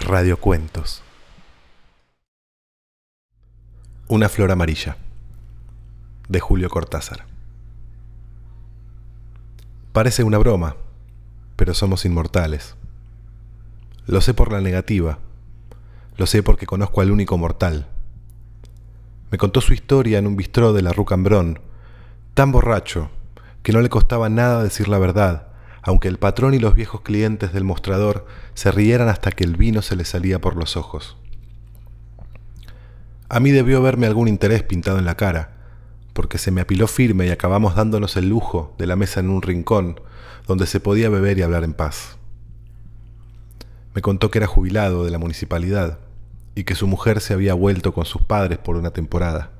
[0.00, 1.02] Radiocuentos.
[4.08, 4.96] Una flor amarilla.
[6.28, 7.26] De Julio Cortázar.
[9.92, 10.76] Parece una broma,
[11.56, 12.76] pero somos inmortales.
[14.06, 15.18] Lo sé por la negativa.
[16.16, 17.86] Lo sé porque conozco al único mortal.
[19.30, 21.60] Me contó su historia en un bistró de la Rue Cambron,
[22.34, 23.10] tan borracho
[23.62, 25.48] que no le costaba nada decir la verdad,
[25.82, 29.82] aunque el patrón y los viejos clientes del mostrador se rieran hasta que el vino
[29.82, 31.16] se le salía por los ojos.
[33.28, 35.52] A mí debió verme algún interés pintado en la cara,
[36.12, 39.42] porque se me apiló firme y acabamos dándonos el lujo de la mesa en un
[39.42, 40.00] rincón
[40.46, 42.18] donde se podía beber y hablar en paz.
[43.94, 45.98] Me contó que era jubilado de la municipalidad
[46.54, 49.52] y que su mujer se había vuelto con sus padres por una temporada,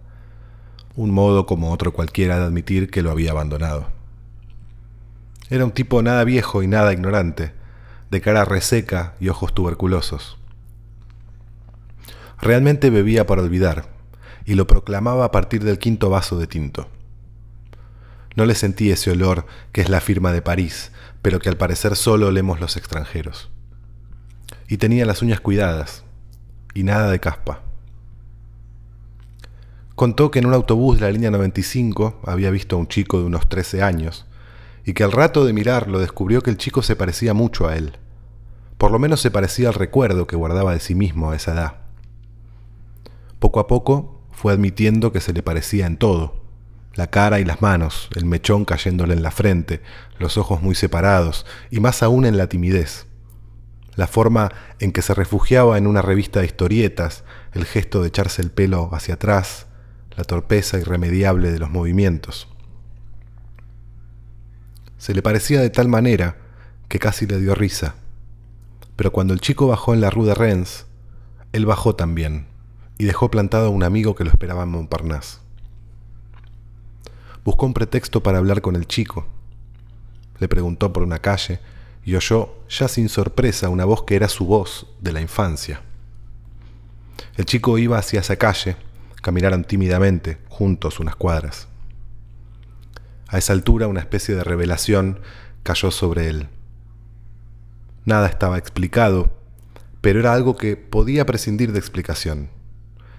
[0.97, 4.00] un modo como otro cualquiera de admitir que lo había abandonado.
[5.51, 7.53] Era un tipo nada viejo y nada ignorante,
[8.09, 10.39] de cara reseca y ojos tuberculosos.
[12.41, 13.89] Realmente bebía para olvidar,
[14.45, 16.89] y lo proclamaba a partir del quinto vaso de tinto.
[18.37, 21.97] No le sentí ese olor que es la firma de París, pero que al parecer
[21.97, 23.51] solo olemos los extranjeros.
[24.69, 26.05] Y tenía las uñas cuidadas,
[26.75, 27.63] y nada de caspa.
[29.97, 33.25] Contó que en un autobús de la línea 95 había visto a un chico de
[33.25, 34.27] unos 13 años,
[34.85, 37.99] y que al rato de mirarlo descubrió que el chico se parecía mucho a él.
[38.79, 41.75] Por lo menos se parecía al recuerdo que guardaba de sí mismo a esa edad.
[43.39, 46.41] Poco a poco fue admitiendo que se le parecía en todo.
[46.95, 49.81] La cara y las manos, el mechón cayéndole en la frente,
[50.19, 53.07] los ojos muy separados, y más aún en la timidez.
[53.95, 58.43] La forma en que se refugiaba en una revista de historietas, el gesto de echarse
[58.43, 59.67] el pelo hacia atrás,
[60.17, 62.50] la torpeza irremediable de los movimientos.
[65.01, 66.37] Se le parecía de tal manera
[66.89, 67.95] que casi le dio risa.
[68.97, 70.85] Pero cuando el chico bajó en la rue de Rennes,
[71.53, 72.49] él bajó también
[72.99, 75.39] y dejó plantado a un amigo que lo esperaba en Montparnasse.
[77.47, 79.27] Buscó un pretexto para hablar con el chico.
[80.39, 81.61] Le preguntó por una calle
[82.05, 85.81] y oyó, ya sin sorpresa, una voz que era su voz de la infancia.
[87.39, 88.77] El chico iba hacia esa calle,
[89.23, 91.70] caminaron tímidamente, juntos unas cuadras.
[93.31, 95.21] A esa altura una especie de revelación
[95.63, 96.49] cayó sobre él.
[98.05, 99.31] Nada estaba explicado,
[100.01, 102.51] pero era algo que podía prescindir de explicación,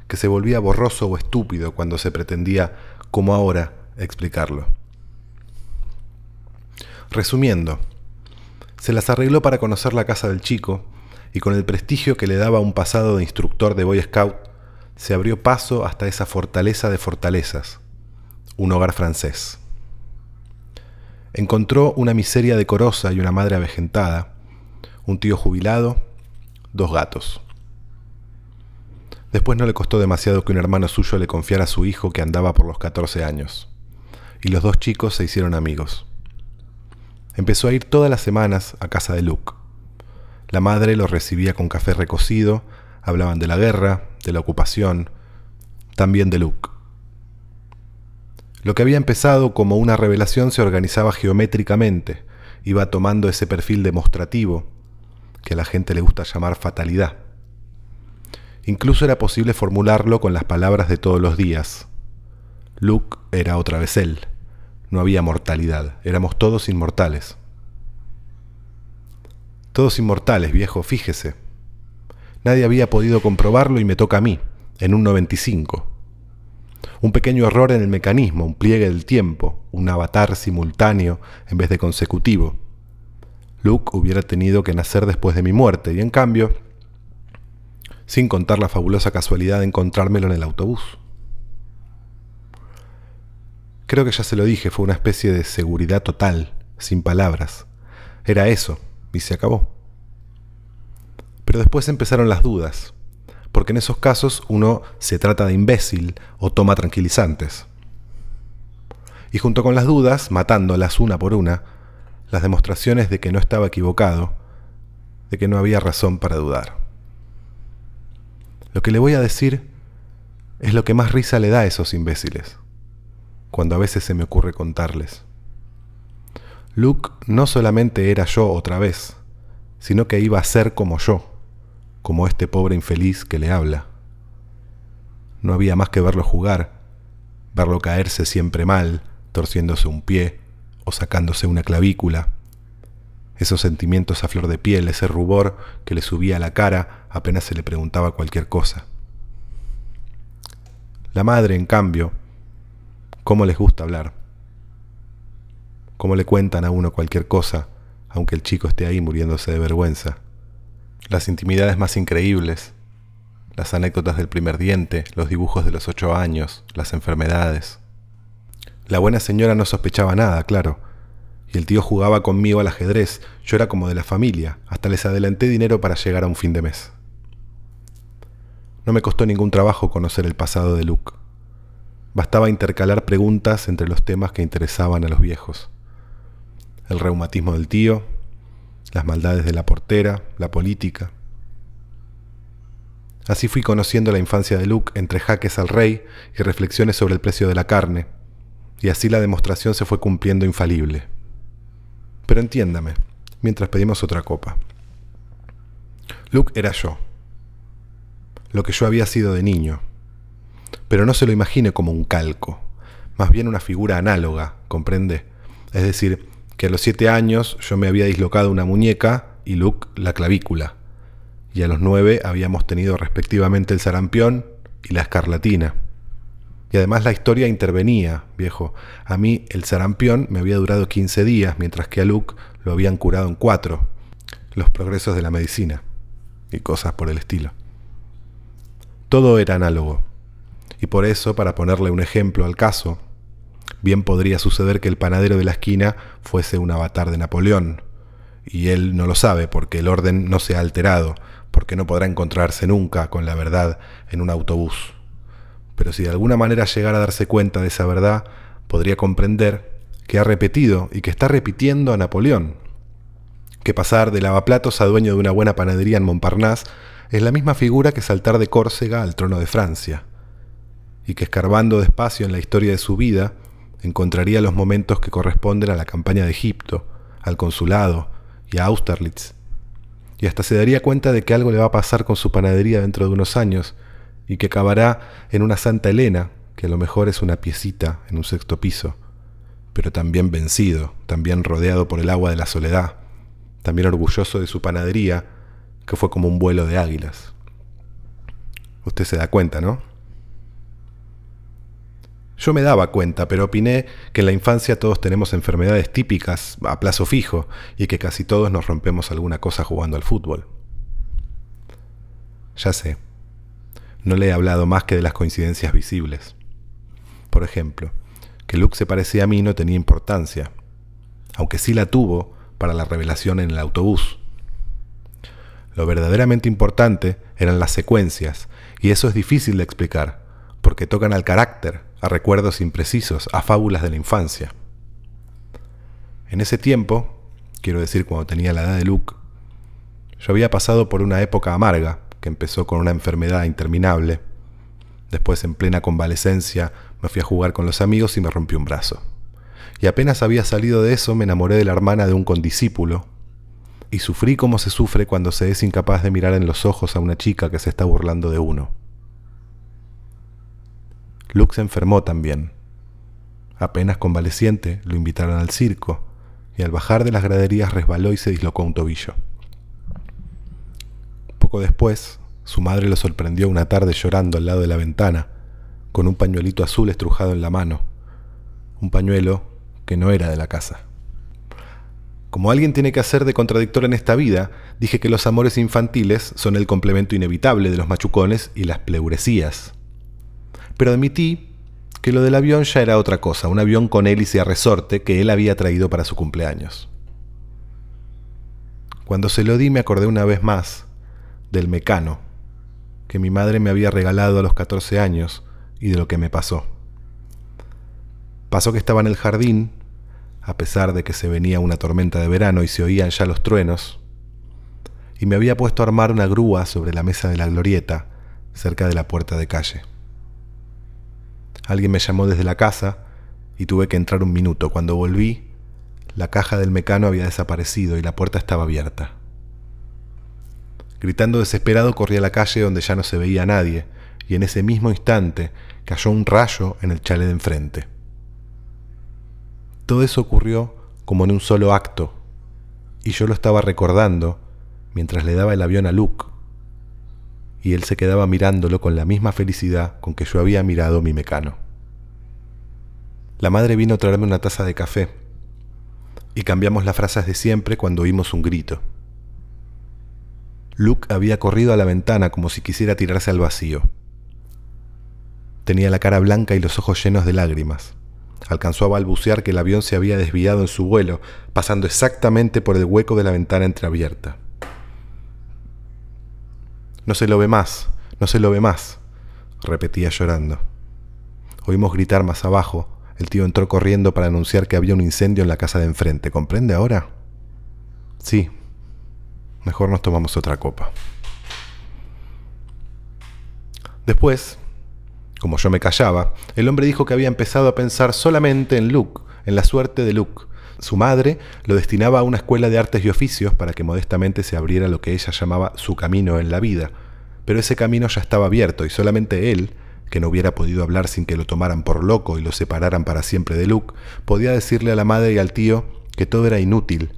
[0.09, 2.75] que se volvía borroso o estúpido cuando se pretendía,
[3.09, 4.67] como ahora, explicarlo.
[7.09, 7.79] Resumiendo,
[8.81, 10.83] se las arregló para conocer la casa del chico
[11.31, 14.35] y con el prestigio que le daba un pasado de instructor de Boy Scout,
[14.97, 17.79] se abrió paso hasta esa fortaleza de fortalezas,
[18.57, 19.60] un hogar francés.
[21.33, 24.33] Encontró una miseria decorosa y una madre avejentada,
[25.05, 26.01] un tío jubilado,
[26.73, 27.41] dos gatos.
[29.31, 32.21] Después no le costó demasiado que un hermano suyo le confiara a su hijo que
[32.21, 33.69] andaba por los 14 años,
[34.41, 36.05] y los dos chicos se hicieron amigos.
[37.35, 39.53] Empezó a ir todas las semanas a casa de Luke.
[40.49, 42.61] La madre lo recibía con café recocido,
[43.01, 45.09] hablaban de la guerra, de la ocupación,
[45.95, 46.69] también de Luke.
[48.63, 52.23] Lo que había empezado como una revelación se organizaba geométricamente,
[52.63, 54.67] iba tomando ese perfil demostrativo,
[55.43, 57.17] que a la gente le gusta llamar fatalidad.
[58.65, 61.87] Incluso era posible formularlo con las palabras de todos los días.
[62.79, 64.19] Luke era otra vez él.
[64.91, 67.37] No había mortalidad, éramos todos inmortales.
[69.71, 71.33] Todos inmortales, viejo, fíjese.
[72.43, 74.39] Nadie había podido comprobarlo y me toca a mí,
[74.79, 75.90] en un 95.
[77.01, 81.19] Un pequeño error en el mecanismo, un pliegue del tiempo, un avatar simultáneo
[81.49, 82.55] en vez de consecutivo.
[83.63, 86.53] Luke hubiera tenido que nacer después de mi muerte y en cambio,
[88.05, 90.99] sin contar la fabulosa casualidad de encontrármelo en el autobús.
[93.87, 97.65] Creo que ya se lo dije, fue una especie de seguridad total, sin palabras.
[98.25, 98.79] Era eso,
[99.11, 99.71] y se acabó.
[101.45, 102.93] Pero después empezaron las dudas
[103.51, 107.65] porque en esos casos uno se trata de imbécil o toma tranquilizantes.
[109.31, 111.63] Y junto con las dudas, matándolas una por una,
[112.29, 114.33] las demostraciones de que no estaba equivocado,
[115.29, 116.77] de que no había razón para dudar.
[118.73, 119.69] Lo que le voy a decir
[120.59, 122.57] es lo que más risa le da a esos imbéciles,
[123.49, 125.23] cuando a veces se me ocurre contarles.
[126.73, 129.17] Luke no solamente era yo otra vez,
[129.79, 131.30] sino que iba a ser como yo
[132.01, 133.85] como este pobre infeliz que le habla.
[135.41, 136.73] No había más que verlo jugar,
[137.53, 139.01] verlo caerse siempre mal,
[139.31, 140.39] torciéndose un pie
[140.83, 142.29] o sacándose una clavícula,
[143.41, 147.43] esos sentimientos a flor de piel, ese rubor que le subía a la cara apenas
[147.43, 148.85] se le preguntaba cualquier cosa.
[151.13, 152.11] La madre, en cambio,
[153.23, 154.13] ¿cómo les gusta hablar?
[155.97, 157.67] ¿Cómo le cuentan a uno cualquier cosa,
[158.09, 160.19] aunque el chico esté ahí muriéndose de vergüenza?
[161.11, 162.71] Las intimidades más increíbles,
[163.57, 167.79] las anécdotas del primer diente, los dibujos de los ocho años, las enfermedades.
[168.87, 170.79] La buena señora no sospechaba nada, claro,
[171.49, 175.05] y el tío jugaba conmigo al ajedrez, yo era como de la familia, hasta les
[175.05, 176.93] adelanté dinero para llegar a un fin de mes.
[178.85, 181.11] No me costó ningún trabajo conocer el pasado de Luke.
[182.13, 185.71] Bastaba intercalar preguntas entre los temas que interesaban a los viejos.
[186.87, 188.01] El reumatismo del tío,
[188.91, 191.11] las maldades de la portera, la política.
[193.27, 196.03] Así fui conociendo la infancia de Luke entre jaques al rey
[196.37, 198.07] y reflexiones sobre el precio de la carne,
[198.81, 201.03] y así la demostración se fue cumpliendo infalible.
[202.25, 202.93] Pero entiéndame,
[203.41, 204.57] mientras pedimos otra copa.
[206.31, 206.97] Luke era yo
[208.51, 209.81] lo que yo había sido de niño.
[210.87, 212.59] Pero no se lo imagine como un calco,
[213.17, 215.25] más bien una figura análoga, ¿comprende?
[215.73, 216.27] Es decir,
[216.61, 220.75] que a los siete años yo me había dislocado una muñeca y Luke la clavícula,
[221.55, 224.45] y a los nueve habíamos tenido respectivamente el sarampión
[224.83, 225.73] y la escarlatina.
[226.71, 228.75] Y además la historia intervenía, viejo.
[229.05, 232.95] A mí el sarampión me había durado 15 días, mientras que a Luke lo habían
[232.95, 233.87] curado en cuatro.
[234.53, 235.81] Los progresos de la medicina
[236.51, 237.53] y cosas por el estilo.
[239.09, 240.03] Todo era análogo.
[240.79, 242.99] Y por eso, para ponerle un ejemplo al caso,
[243.81, 247.81] bien podría suceder que el panadero de la esquina fuese un avatar de Napoleón.
[248.45, 251.15] Y él no lo sabe porque el orden no se ha alterado,
[251.51, 253.79] porque no podrá encontrarse nunca con la verdad
[254.09, 254.93] en un autobús.
[255.75, 258.25] Pero si de alguna manera llegara a darse cuenta de esa verdad,
[258.67, 262.55] podría comprender que ha repetido y que está repitiendo a Napoleón.
[263.63, 266.65] Que pasar de lavaplatos a dueño de una buena panadería en Montparnasse
[267.11, 270.05] es la misma figura que saltar de Córcega al trono de Francia,
[271.05, 273.33] y que escarbando despacio en la historia de su vida,
[273.81, 276.85] encontraría los momentos que corresponden a la campaña de Egipto,
[277.21, 278.09] al consulado
[278.51, 279.33] y a Austerlitz,
[280.19, 282.81] y hasta se daría cuenta de que algo le va a pasar con su panadería
[282.81, 283.75] dentro de unos años,
[284.27, 288.17] y que acabará en una Santa Elena, que a lo mejor es una piecita en
[288.17, 288.95] un sexto piso,
[289.73, 292.95] pero también vencido, también rodeado por el agua de la soledad,
[293.63, 295.25] también orgulloso de su panadería,
[295.85, 297.33] que fue como un vuelo de águilas.
[298.85, 299.81] Usted se da cuenta, ¿no?
[302.41, 306.79] Yo me daba cuenta, pero opiné que en la infancia todos tenemos enfermedades típicas a
[306.79, 307.47] plazo fijo
[307.77, 310.47] y que casi todos nos rompemos alguna cosa jugando al fútbol.
[312.57, 312.97] Ya sé,
[314.03, 316.35] no le he hablado más que de las coincidencias visibles.
[317.29, 317.91] Por ejemplo,
[318.47, 320.51] que Luke se parecía a mí no tenía importancia,
[321.35, 324.17] aunque sí la tuvo para la revelación en el autobús.
[325.75, 328.47] Lo verdaderamente importante eran las secuencias,
[328.79, 330.21] y eso es difícil de explicar,
[330.61, 334.53] porque tocan al carácter, a recuerdos imprecisos, a fábulas de la infancia.
[336.29, 337.19] En ese tiempo,
[337.61, 339.15] quiero decir cuando tenía la edad de Luke,
[340.19, 344.19] yo había pasado por una época amarga, que empezó con una enfermedad interminable.
[345.09, 346.71] Después, en plena convalecencia,
[347.01, 349.01] me fui a jugar con los amigos y me rompí un brazo.
[349.79, 353.07] Y apenas había salido de eso, me enamoré de la hermana de un condiscípulo,
[353.89, 356.99] y sufrí como se sufre cuando se es incapaz de mirar en los ojos a
[356.99, 358.69] una chica que se está burlando de uno.
[361.33, 362.51] Luke se enfermó también.
[363.57, 366.03] Apenas convaleciente, lo invitaron al circo,
[366.57, 369.13] y al bajar de las graderías resbaló y se dislocó un tobillo.
[371.39, 375.27] Poco después, su madre lo sorprendió una tarde llorando al lado de la ventana,
[375.91, 377.81] con un pañuelito azul estrujado en la mano,
[378.81, 379.43] un pañuelo
[379.85, 380.81] que no era de la casa.
[382.29, 386.33] Como alguien tiene que hacer de contradictor en esta vida, dije que los amores infantiles
[386.35, 389.73] son el complemento inevitable de los machucones y las pleuresías.
[390.81, 391.47] Pero admití
[392.01, 395.21] que lo del avión ya era otra cosa, un avión con hélice a resorte que
[395.21, 396.89] él había traído para su cumpleaños.
[399.05, 400.85] Cuando se lo di me acordé una vez más
[401.51, 402.17] del mecano
[403.07, 405.43] que mi madre me había regalado a los 14 años
[405.79, 406.65] y de lo que me pasó.
[408.49, 409.69] Pasó que estaba en el jardín
[410.41, 413.43] a pesar de que se venía una tormenta de verano y se oían ya los
[413.43, 413.99] truenos,
[415.19, 418.07] y me había puesto a armar una grúa sobre la mesa de la glorieta,
[418.55, 419.90] cerca de la puerta de calle.
[421.67, 422.99] Alguien me llamó desde la casa
[423.57, 424.69] y tuve que entrar un minuto.
[424.69, 425.47] Cuando volví,
[426.15, 429.11] la caja del mecano había desaparecido y la puerta estaba abierta.
[430.99, 433.85] Gritando desesperado corrí a la calle donde ya no se veía a nadie,
[434.27, 435.51] y en ese mismo instante
[435.85, 437.87] cayó un rayo en el chale de enfrente.
[439.85, 440.75] Todo eso ocurrió
[441.05, 442.13] como en un solo acto,
[443.03, 444.39] Y yo lo estaba recordando
[444.93, 446.30] mientras le daba el avión a Luke.
[447.61, 451.13] Y él se quedaba mirándolo con la misma felicidad con que yo había mirado mi
[451.13, 451.57] mecano.
[453.39, 455.09] La madre vino a traerme una taza de café
[456.35, 458.81] y cambiamos las frases de siempre cuando oímos un grito.
[460.75, 463.83] Luke había corrido a la ventana como si quisiera tirarse al vacío.
[465.63, 467.93] Tenía la cara blanca y los ojos llenos de lágrimas.
[468.47, 471.21] Alcanzó a balbucear que el avión se había desviado en su vuelo,
[471.53, 474.37] pasando exactamente por el hueco de la ventana entreabierta.
[477.05, 477.89] No se lo ve más,
[478.19, 478.99] no se lo ve más,
[479.63, 480.59] repetía llorando.
[481.65, 482.87] Oímos gritar más abajo.
[483.17, 486.31] El tío entró corriendo para anunciar que había un incendio en la casa de enfrente.
[486.31, 487.09] ¿Comprende ahora?
[488.17, 488.49] Sí.
[489.63, 490.91] Mejor nos tomamos otra copa.
[494.07, 494.57] Después,
[495.39, 499.21] como yo me callaba, el hombre dijo que había empezado a pensar solamente en Luke,
[499.45, 500.45] en la suerte de Luke.
[500.81, 504.57] Su madre lo destinaba a una escuela de artes y oficios para que modestamente se
[504.57, 506.89] abriera lo que ella llamaba su camino en la vida.
[507.45, 509.73] Pero ese camino ya estaba abierto y solamente él,
[510.09, 513.21] que no hubiera podido hablar sin que lo tomaran por loco y lo separaran para
[513.21, 513.93] siempre de Luke,
[514.25, 515.85] podía decirle a la madre y al tío
[516.17, 517.11] que todo era inútil,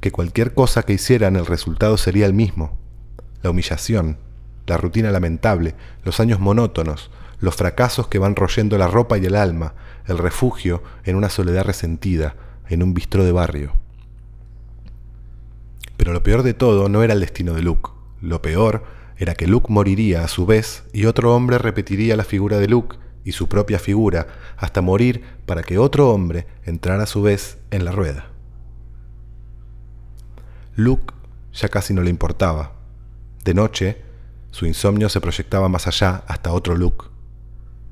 [0.00, 2.76] que cualquier cosa que hicieran el resultado sería el mismo.
[3.42, 4.18] La humillación,
[4.66, 9.36] la rutina lamentable, los años monótonos, los fracasos que van royendo la ropa y el
[9.36, 9.74] alma,
[10.06, 12.34] el refugio en una soledad resentida,
[12.70, 13.72] en un bistro de barrio.
[15.96, 17.90] Pero lo peor de todo no era el destino de Luke.
[18.22, 18.84] Lo peor
[19.18, 22.96] era que Luke moriría a su vez y otro hombre repetiría la figura de Luke
[23.22, 27.84] y su propia figura hasta morir para que otro hombre entrara a su vez en
[27.84, 28.30] la rueda.
[30.74, 31.12] Luke
[31.52, 32.72] ya casi no le importaba.
[33.44, 34.02] De noche,
[34.50, 37.06] su insomnio se proyectaba más allá hasta otro Luke,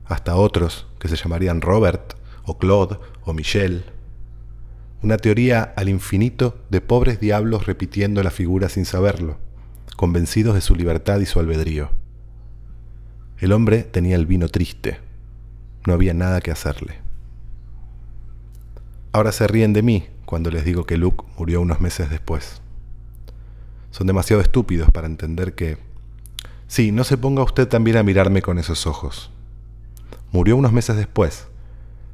[0.06, 3.84] hasta otros que se llamarían Robert, o Claude, o Michelle.
[5.00, 9.38] Una teoría al infinito de pobres diablos repitiendo la figura sin saberlo,
[9.96, 11.90] convencidos de su libertad y su albedrío.
[13.38, 14.98] El hombre tenía el vino triste,
[15.86, 16.96] no había nada que hacerle.
[19.12, 22.60] Ahora se ríen de mí cuando les digo que Luke murió unos meses después.
[23.92, 25.78] Son demasiado estúpidos para entender que...
[26.66, 29.30] Sí, no se ponga usted también a mirarme con esos ojos.
[30.32, 31.46] Murió unos meses después.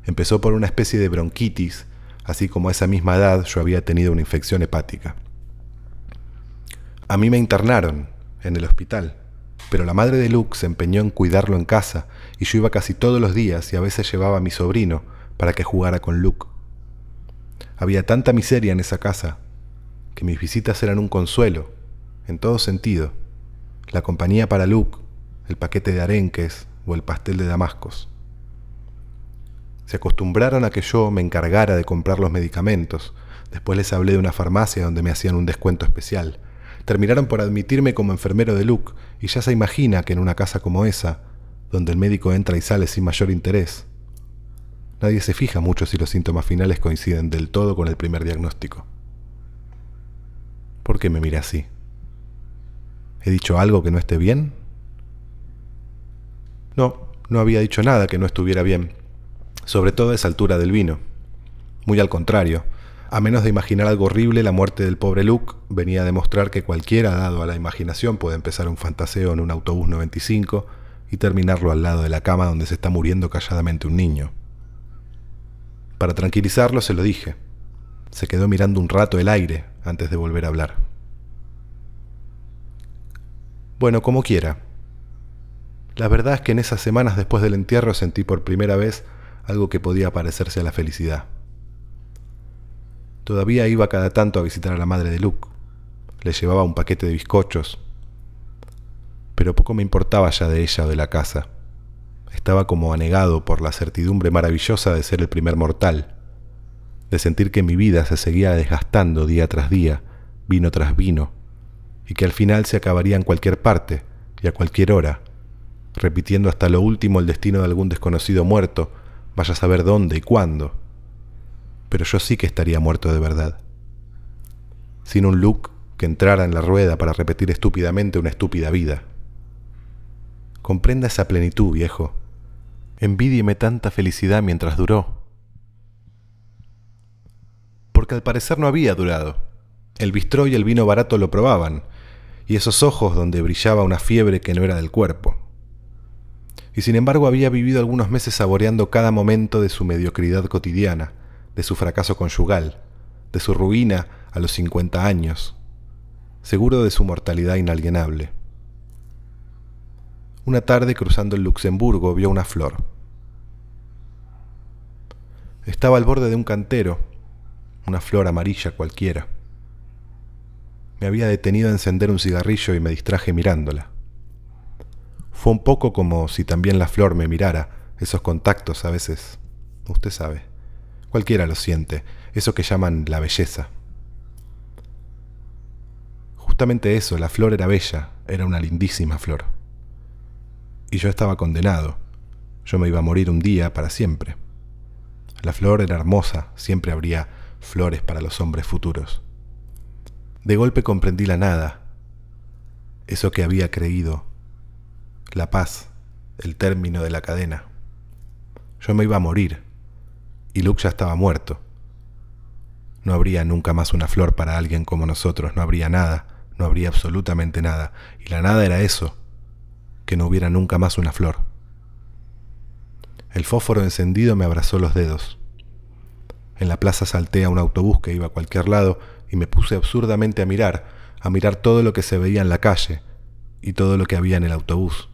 [0.04, 1.86] Empezó por una especie de bronquitis,
[2.24, 5.14] así como a esa misma edad yo había tenido una infección hepática.
[7.06, 8.08] A mí me internaron
[8.42, 9.16] en el hospital,
[9.70, 12.06] pero la madre de Luke se empeñó en cuidarlo en casa
[12.38, 15.02] y yo iba casi todos los días y a veces llevaba a mi sobrino
[15.36, 16.46] para que jugara con Luke.
[17.76, 19.38] Había tanta miseria en esa casa
[20.14, 21.70] que mis visitas eran un consuelo,
[22.28, 23.12] en todo sentido.
[23.90, 24.98] La compañía para Luke,
[25.48, 28.08] el paquete de arenques, o el pastel de damascos.
[29.86, 33.14] Se acostumbraron a que yo me encargara de comprar los medicamentos.
[33.50, 36.40] Después les hablé de una farmacia donde me hacían un descuento especial.
[36.84, 40.60] Terminaron por admitirme como enfermero de Luke, y ya se imagina que en una casa
[40.60, 41.20] como esa,
[41.70, 43.86] donde el médico entra y sale sin mayor interés,
[45.00, 48.86] nadie se fija mucho si los síntomas finales coinciden del todo con el primer diagnóstico.
[50.82, 51.66] ¿Por qué me mira así?
[53.22, 54.52] ¿He dicho algo que no esté bien?
[56.76, 58.92] No, no había dicho nada que no estuviera bien,
[59.64, 60.98] sobre todo a esa altura del vino.
[61.86, 62.64] Muy al contrario,
[63.10, 66.64] a menos de imaginar algo horrible, la muerte del pobre Luke venía a demostrar que
[66.64, 70.66] cualquiera dado a la imaginación puede empezar un fantaseo en un autobús 95
[71.10, 74.32] y terminarlo al lado de la cama donde se está muriendo calladamente un niño.
[75.98, 77.36] Para tranquilizarlo se lo dije.
[78.10, 80.76] Se quedó mirando un rato el aire antes de volver a hablar.
[83.78, 84.58] Bueno, como quiera,
[85.96, 89.04] la verdad es que en esas semanas después del entierro sentí por primera vez
[89.46, 91.26] algo que podía parecerse a la felicidad.
[93.24, 95.48] Todavía iba cada tanto a visitar a la madre de Luke.
[96.22, 97.78] Le llevaba un paquete de bizcochos.
[99.34, 101.48] Pero poco me importaba ya de ella o de la casa.
[102.34, 106.14] Estaba como anegado por la certidumbre maravillosa de ser el primer mortal,
[107.10, 110.02] de sentir que mi vida se seguía desgastando día tras día,
[110.48, 111.30] vino tras vino,
[112.06, 114.02] y que al final se acabaría en cualquier parte
[114.42, 115.20] y a cualquier hora,
[115.94, 118.90] repitiendo hasta lo último el destino de algún desconocido muerto,
[119.36, 120.74] vaya a saber dónde y cuándo.
[121.88, 123.60] Pero yo sí que estaría muerto de verdad.
[125.04, 129.02] Sin un look que entrara en la rueda para repetir estúpidamente una estúpida vida.
[130.62, 132.14] Comprenda esa plenitud, viejo.
[132.98, 135.22] Envídieme tanta felicidad mientras duró.
[137.92, 139.36] Porque al parecer no había durado.
[139.98, 141.84] El bistró y el vino barato lo probaban,
[142.48, 145.43] y esos ojos donde brillaba una fiebre que no era del cuerpo
[146.74, 151.12] y sin embargo había vivido algunos meses saboreando cada momento de su mediocridad cotidiana,
[151.54, 152.78] de su fracaso conyugal,
[153.32, 155.54] de su ruina a los 50 años,
[156.42, 158.30] seguro de su mortalidad inalienable.
[160.44, 162.84] Una tarde cruzando el Luxemburgo vio una flor.
[165.64, 166.98] Estaba al borde de un cantero,
[167.86, 169.28] una flor amarilla cualquiera.
[171.00, 173.93] Me había detenido a encender un cigarrillo y me distraje mirándola.
[175.34, 179.38] Fue un poco como si también la flor me mirara, esos contactos a veces,
[179.88, 180.42] usted sabe,
[181.10, 183.68] cualquiera lo siente, eso que llaman la belleza.
[186.36, 189.44] Justamente eso, la flor era bella, era una lindísima flor.
[190.90, 191.98] Y yo estaba condenado,
[192.64, 194.36] yo me iba a morir un día para siempre.
[195.42, 197.28] La flor era hermosa, siempre habría
[197.60, 199.20] flores para los hombres futuros.
[200.44, 201.82] De golpe comprendí la nada,
[203.08, 204.24] eso que había creído,
[205.34, 205.88] la paz,
[206.38, 207.64] el término de la cadena.
[208.80, 209.64] Yo me iba a morir,
[210.52, 211.60] y Luke ya estaba muerto.
[213.02, 216.88] No habría nunca más una flor para alguien como nosotros, no habría nada, no habría
[216.88, 217.92] absolutamente nada,
[218.24, 219.16] y la nada era eso,
[220.06, 221.38] que no hubiera nunca más una flor.
[223.32, 225.40] El fósforo encendido me abrazó los dedos.
[226.58, 229.74] En la plaza salté a un autobús que iba a cualquier lado y me puse
[229.74, 230.86] absurdamente a mirar,
[231.20, 233.02] a mirar todo lo que se veía en la calle
[233.60, 235.08] y todo lo que había en el autobús.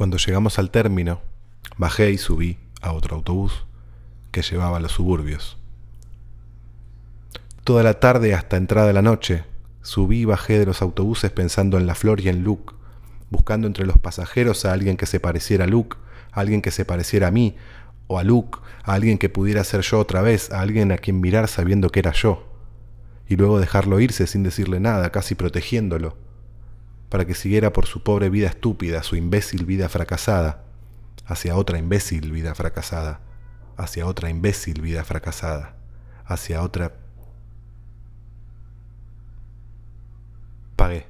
[0.00, 1.20] Cuando llegamos al término,
[1.76, 3.66] bajé y subí a otro autobús
[4.30, 5.58] que llevaba a los suburbios.
[7.64, 9.44] Toda la tarde hasta entrada de la noche,
[9.82, 12.72] subí y bajé de los autobuses pensando en la flor y en Luke,
[13.28, 15.98] buscando entre los pasajeros a alguien que se pareciera a Luke,
[16.32, 17.56] a alguien que se pareciera a mí,
[18.06, 21.20] o a Luke, a alguien que pudiera ser yo otra vez, a alguien a quien
[21.20, 22.48] mirar sabiendo que era yo,
[23.28, 26.16] y luego dejarlo irse sin decirle nada, casi protegiéndolo,
[27.10, 30.62] para que siguiera por su pobre vida estúpida, su imbécil vida fracasada,
[31.26, 33.20] hacia otra imbécil vida fracasada,
[33.76, 35.74] hacia otra imbécil vida fracasada,
[36.24, 36.92] hacia otra...
[40.76, 41.06] Pagué.